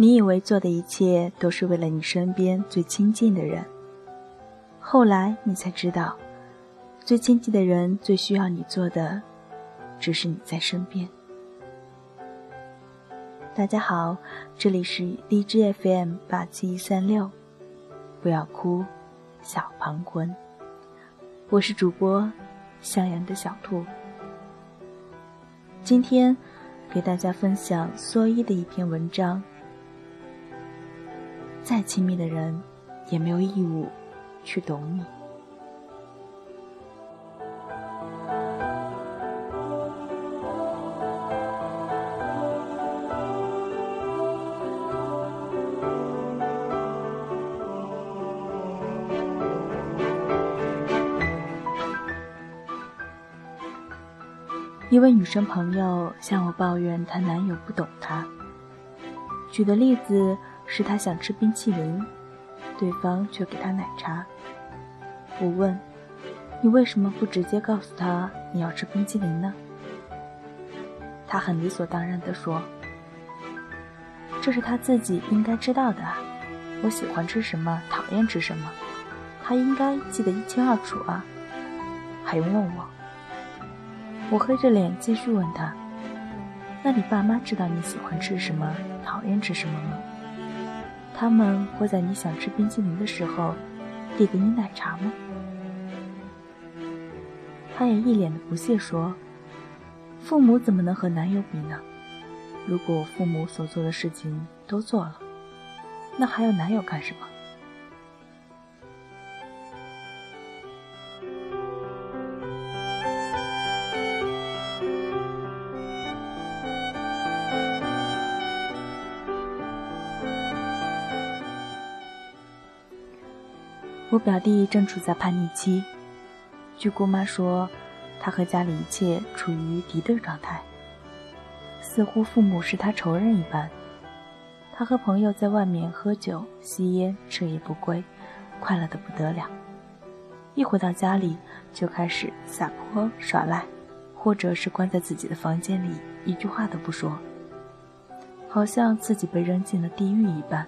[0.00, 3.62] 你以为做的一切都是为了你身边最亲近的人，
[4.80, 6.16] 后来你才知道，
[7.04, 9.20] 最亲近的人最需要你做的，
[9.98, 11.06] 只是你在身边。
[13.54, 14.16] 大家好，
[14.56, 17.30] 这里是荔枝 FM 八七三六，
[18.22, 18.82] 不要哭，
[19.42, 20.34] 小庞魂，
[21.50, 22.32] 我是主播
[22.80, 23.84] 向阳的小兔。
[25.82, 26.34] 今天
[26.90, 29.42] 给大家分享蓑衣的一篇文章。
[31.70, 32.60] 再亲密的人，
[33.10, 33.86] 也没有义务
[34.42, 35.04] 去懂你。
[54.90, 58.26] 一位女生朋友向我抱怨她男友不懂她，
[59.52, 60.36] 举的例子。
[60.72, 62.06] 是他想吃冰淇淋，
[62.78, 64.24] 对方却给他奶茶。
[65.40, 65.76] 我问
[66.62, 69.52] ：“你为什么不直接告诉他你要吃冰淇淋呢？”
[71.26, 72.62] 他很理所当然地说
[74.40, 76.16] ：“这是他自己应该知道的啊，
[76.84, 78.70] 我喜欢吃什么，讨厌吃什么，
[79.42, 81.24] 他应该记得一清二楚啊，
[82.24, 82.86] 还用问我？”
[84.30, 85.74] 我黑着脸继续问他
[86.84, 88.72] ：“那你爸妈知道你喜欢吃什么，
[89.04, 89.98] 讨厌吃什么吗？”
[91.20, 93.54] 他们会在你想吃冰淇淋的时候
[94.16, 95.12] 递给你奶茶吗？
[97.76, 99.14] 他也一脸的不屑说
[100.18, 101.78] ：“父母怎么能和男友比呢？
[102.66, 105.20] 如果父母所做的事情都做了，
[106.16, 107.26] 那还要男友干什么？”
[124.10, 125.84] 我表弟正处在叛逆期，
[126.76, 127.70] 据姑妈说，
[128.20, 130.60] 他和家里一切处于敌对状态，
[131.80, 133.70] 似乎父母是他仇人一般。
[134.74, 138.02] 他和朋友在外面喝酒、吸烟，彻夜不归，
[138.58, 139.48] 快乐的不得了。
[140.56, 141.36] 一回到家里，
[141.72, 143.62] 就开始撒泼耍赖，
[144.16, 145.94] 或者是关在自己的房间里，
[146.24, 147.16] 一句话都不说，
[148.48, 150.66] 好像自己被扔进了地狱一般。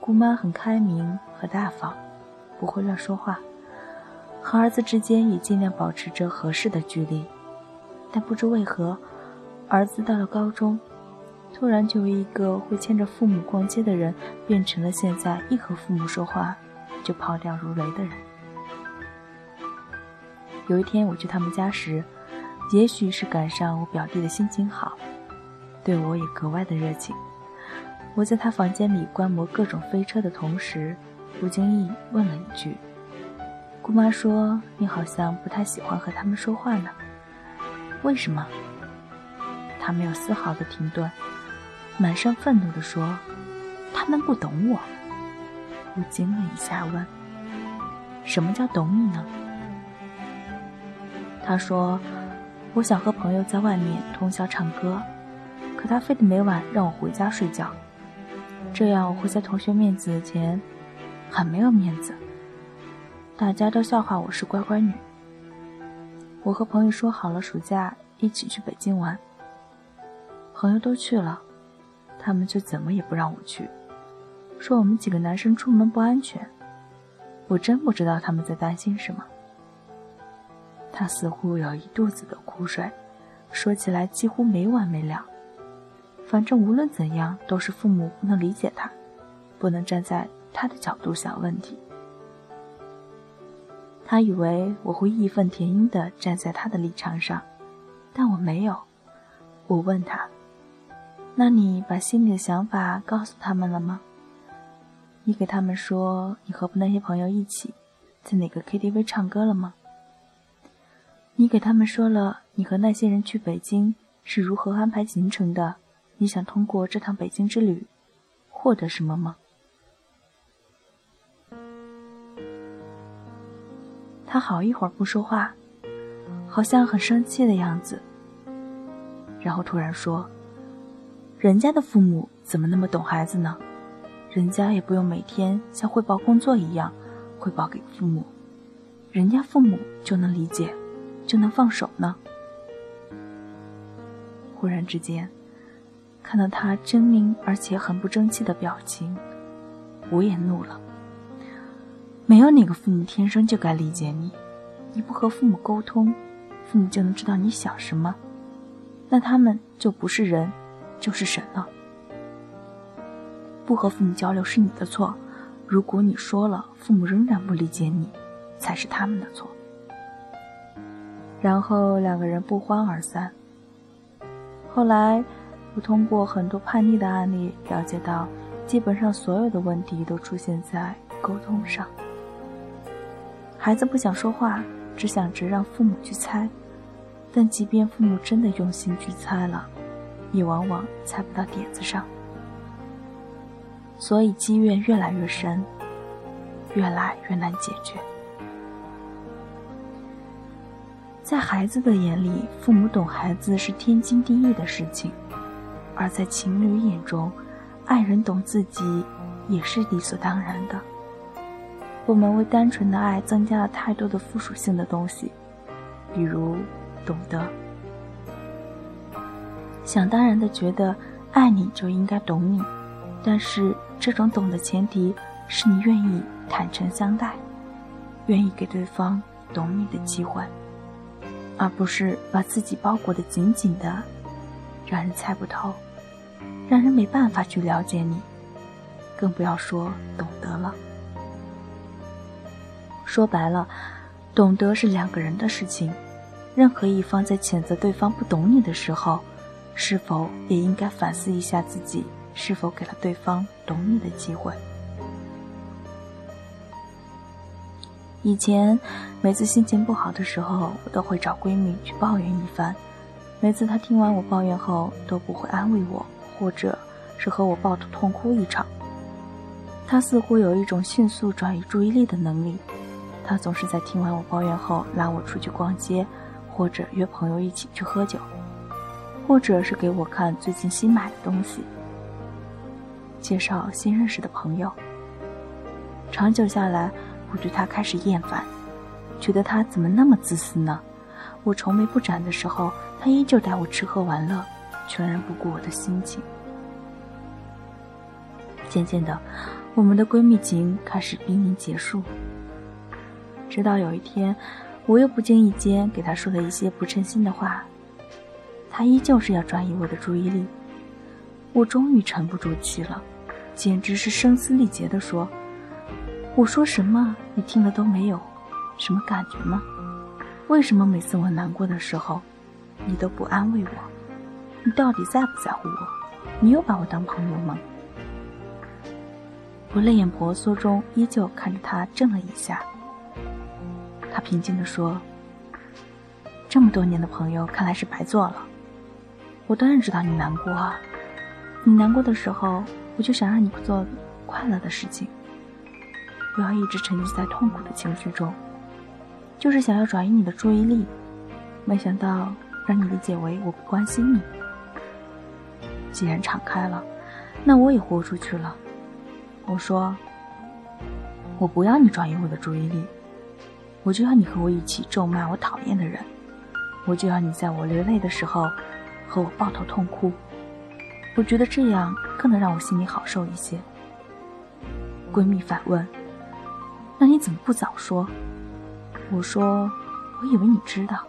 [0.00, 1.94] 姑妈很开明和大方。
[2.58, 3.38] 不会乱说话，
[4.42, 7.24] 和儿子之间也尽量保持着合适的距离。
[8.10, 8.98] 但不知为何，
[9.68, 10.78] 儿子到了高中，
[11.52, 14.14] 突然就由一个会牵着父母逛街的人，
[14.46, 16.56] 变成了现在一和父母说话
[17.04, 18.12] 就跑掉如雷的人。
[20.68, 22.02] 有一天我去他们家时，
[22.72, 24.96] 也许是赶上我表弟的心情好，
[25.84, 27.14] 对我也格外的热情。
[28.14, 30.96] 我在他房间里观摩各种飞车的同时。
[31.40, 32.76] 不经意问了一句
[33.80, 36.90] ：“姑妈说你好像不太喜欢和他们说话呢，
[38.02, 38.46] 为什么？”
[39.80, 41.10] 他没有丝毫的停顿，
[41.96, 43.16] 满身愤怒地说
[43.94, 44.78] ：“他们不懂我。”
[45.96, 47.06] 我惊了一下，问
[48.24, 49.24] ：“什么叫懂你呢？”
[51.46, 51.98] 他说
[52.74, 55.00] ：“我想和朋友在外面通宵唱歌，
[55.76, 57.70] 可他非得每晚让我回家睡觉，
[58.74, 60.60] 这样我会在同学面子前。”
[61.38, 62.12] 很没有面子，
[63.36, 64.92] 大家都笑话我是乖乖女。
[66.42, 69.16] 我和朋友说好了暑假一起去北京玩，
[70.52, 71.40] 朋友都去了，
[72.18, 73.70] 他们却怎么也不让我去，
[74.58, 76.44] 说我们几个男生出门不安全。
[77.46, 79.24] 我真不知道他们在担心什么。
[80.90, 82.90] 他似乎有一肚子的苦水，
[83.52, 85.24] 说起来几乎没完没了。
[86.26, 88.90] 反正无论怎样，都是父母不能理解他，
[89.56, 90.26] 不能站在。
[90.52, 91.78] 他的角度想问题，
[94.04, 97.42] 他以为我会义愤填膺地站在他的立场上，
[98.12, 98.76] 但我没有。
[99.66, 100.28] 我问他
[101.36, 104.00] ：“那你把心里的想法告诉他们了吗？
[105.24, 107.74] 你给他们说你和那些朋友一起
[108.24, 109.74] 在哪个 KTV 唱歌了吗？
[111.36, 113.94] 你给他们说了你和那些人去北京
[114.24, 115.76] 是如何安排行程的？
[116.16, 117.86] 你想通过这趟北京之旅
[118.48, 119.36] 获得什么吗？”
[124.30, 125.54] 他好一会儿不说话，
[126.46, 128.02] 好像很生气的样子。
[129.40, 130.28] 然后突然说
[131.40, 133.56] ：“人家的父母怎么那么懂孩子呢？
[134.30, 136.92] 人家也不用每天像汇报工作一样
[137.38, 138.22] 汇报给父母，
[139.10, 140.74] 人家父母就能理解，
[141.26, 142.14] 就能放手呢。”
[144.54, 145.30] 忽然之间，
[146.22, 149.16] 看到他狰狞而且很不争气的表情，
[150.10, 150.78] 我也怒了。
[152.30, 154.30] 没有哪个父母天生就该理解你，
[154.92, 156.14] 你不和父母沟通，
[156.66, 158.14] 父母就能知道你想什么，
[159.08, 160.52] 那他们就不是人，
[161.00, 161.66] 就是神了。
[163.64, 165.14] 不和父母交流是你的错，
[165.66, 168.06] 如果你说了，父母仍然不理解你，
[168.58, 169.48] 才是他们的错。
[171.40, 173.32] 然后两个人不欢而散。
[174.68, 175.24] 后来，
[175.74, 178.28] 我通过很多叛逆的案例了解到，
[178.66, 181.86] 基本上所有的问题都出现在沟通上。
[183.68, 184.64] 孩子不想说话，
[184.96, 186.48] 只想着让父母去猜，
[187.30, 189.68] 但即便父母真的用心去猜了，
[190.32, 192.02] 也往往猜不到点子上，
[193.98, 195.62] 所以积怨越来越深，
[196.76, 198.00] 越来越难解决。
[201.22, 205.10] 在孩子的眼里，父母懂孩子是天经地义的事情；
[205.94, 207.30] 而在情侣眼中，
[207.84, 209.04] 爱人懂自己
[209.46, 210.80] 也是理所当然的。
[212.08, 215.30] 我们为单纯的爱增加了太多的附属性的东西，
[216.14, 216.56] 比如
[217.04, 217.46] 懂得，
[219.84, 220.96] 想当然的觉得
[221.32, 222.64] 爱你就应该懂你，
[223.22, 225.14] 但是这种懂的前提
[225.48, 227.34] 是你愿意坦诚相待，
[228.24, 229.22] 愿意给对方
[229.52, 230.42] 懂你的机会。
[231.58, 234.02] 而不是把自己包裹得紧紧的，
[234.86, 235.74] 让人猜不透，
[236.70, 238.18] 让人没办法去了解你，
[239.14, 240.74] 更不要说懂得了。
[243.08, 243.66] 说白了，
[244.34, 245.90] 懂得是两个人的事情，
[246.54, 249.18] 任何一方在谴责对方不懂你的时候，
[249.74, 254.52] 是否也应该反思一下自己是否给了对方懂你的机会？
[258.22, 258.78] 以前，
[259.22, 262.76] 每次心情不好的时候，我都会找闺蜜去抱怨一番。
[263.40, 266.04] 每次她听完我抱怨后，都不会安慰我，
[266.38, 266.78] 或者
[267.16, 268.66] 是和我抱头痛哭一场。
[269.86, 272.58] 她似乎有一种迅速转移注意力的能力。
[273.28, 276.06] 他总是在听完我抱怨后，拉我出去逛街，
[276.48, 278.18] 或者约朋友一起去喝酒，
[279.26, 281.62] 或者是给我看最近新买的东西，
[283.20, 284.72] 介绍新认识的朋友。
[286.10, 286.90] 长久下来。
[287.30, 288.42] 我对他开始厌烦，
[289.20, 290.80] 觉得他怎么那么自私呢？
[291.44, 294.42] 我愁眉不展的时候，他依旧带我吃喝玩乐，
[294.88, 296.22] 全然不顾我的心情。
[298.70, 299.18] 渐渐的，
[299.74, 302.02] 我们的闺蜜情开始濒临结束。
[303.48, 304.34] 直到有一天，
[304.86, 307.64] 我又不经意间给他说了一些不称心的话，
[308.70, 310.44] 他依旧是要转移我的注意力。
[311.52, 313.02] 我终于沉不住气了，
[313.54, 315.28] 简直是声嘶力竭地说。
[316.36, 318.20] 我说什么，你听了都没有，
[318.76, 319.62] 什么感觉吗？
[320.48, 322.20] 为什么每次我难过的时候，
[322.86, 323.70] 你都不安慰我？
[324.62, 325.88] 你到底在不在乎我？
[326.38, 327.58] 你又把我当朋友吗？
[329.72, 332.62] 我泪眼婆娑中，依旧看着他怔了一下。
[334.18, 335.00] 他平静地说
[336.50, 338.34] ：“这么多年的朋友，看来是白做了。
[339.46, 340.76] 我当然知道你难过啊，
[341.62, 342.64] 你难过的时候，
[342.96, 343.86] 我就想让你做
[344.26, 345.06] 快乐的事情。”
[346.34, 348.34] 不要一直沉浸在痛苦的情绪中，
[349.38, 350.84] 就是想要转移你的注意力。
[351.64, 352.34] 没想到
[352.66, 354.20] 让你理解为我不关心你。
[355.92, 356.82] 既然敞开了，
[357.44, 358.52] 那我也豁出去了。
[359.46, 359.94] 我说，
[361.38, 362.84] 我不要你转移我的注意力，
[363.82, 366.04] 我就要你和我一起咒骂我讨厌的人，
[366.84, 368.50] 我就要你在我流泪的时候
[369.08, 370.12] 和我抱头痛哭。
[371.16, 373.58] 我觉得这样更能让我心里好受一些。
[375.12, 375.86] 闺蜜反问。
[376.98, 378.06] 那你怎么不早说？
[379.10, 379.70] 我说，
[380.20, 381.04] 我以为你知道。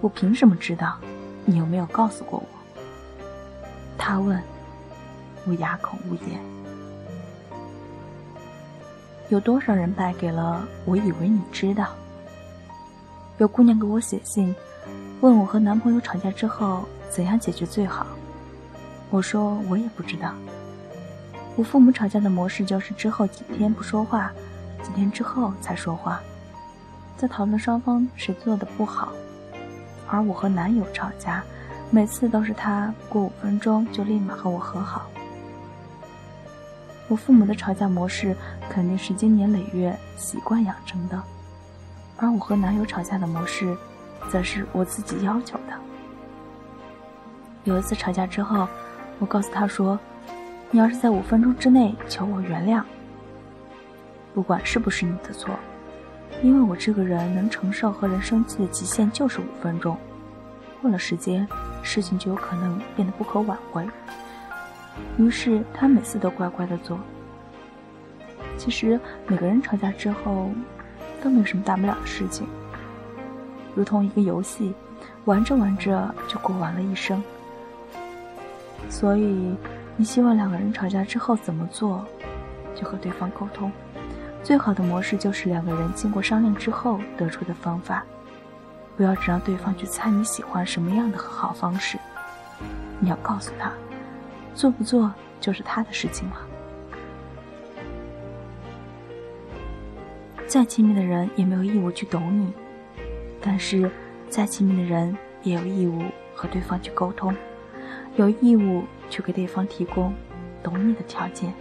[0.00, 0.98] 我凭什么知道？
[1.44, 2.46] 你又没有告诉过我。
[3.96, 4.42] 他问，
[5.46, 6.53] 我哑口无言。
[9.30, 11.88] 有多少人败给了我以为你知道？
[13.38, 14.54] 有姑娘给我写信，
[15.20, 18.06] 问我和男朋友吵架之后怎样解决最好。
[19.10, 20.32] 我说我也不知道。
[21.56, 24.30] 我父母吵架的模式就是之后几天不说话。
[24.82, 26.20] 几天之后才说话，
[27.16, 29.14] 在讨论双方谁做的不好，
[30.06, 31.42] 而我和男友吵架，
[31.90, 35.08] 每次都是他过五分钟就立马和我和好。
[37.08, 38.34] 我父母的吵架模式
[38.68, 41.22] 肯定是经年累月习惯养成的，
[42.16, 43.76] 而我和男友吵架的模式，
[44.30, 45.74] 则是我自己要求的。
[47.64, 48.66] 有一次吵架之后，
[49.18, 49.98] 我告诉他说
[50.70, 52.82] ：“你要是在五分钟之内求我原谅。”
[54.34, 55.54] 不管是不是你的错，
[56.42, 59.96] 因为我这个人能承受和人生气的极限就是五分钟。
[60.82, 61.46] 过了时间，
[61.82, 63.86] 事情就有可能变得不可挽回。
[65.18, 66.98] 于是他每次都乖乖的做。
[68.56, 70.50] 其实每个人吵架之后，
[71.22, 72.46] 都没有什么大不了的事情，
[73.74, 74.72] 如同一个游戏，
[75.24, 77.22] 玩着玩着就过完了一生。
[78.88, 79.56] 所以，
[79.96, 82.04] 你希望两个人吵架之后怎么做，
[82.74, 83.72] 就和对方沟通。
[84.42, 88.04] 最好的模式就是两个人经过商量之后得出的方法，
[88.96, 91.98] 不要只让对方去猜你喜欢什么样的和好方式。
[93.00, 93.72] 你要告诉他，
[94.54, 96.36] 做不做就是他的事情了。
[100.46, 102.52] 再亲密的人也没有义务去懂你，
[103.40, 103.90] 但是
[104.28, 107.34] 再亲密的人也有义务和对方去沟通，
[108.16, 110.14] 有义务去给对方提供
[110.62, 111.52] 懂你的条件。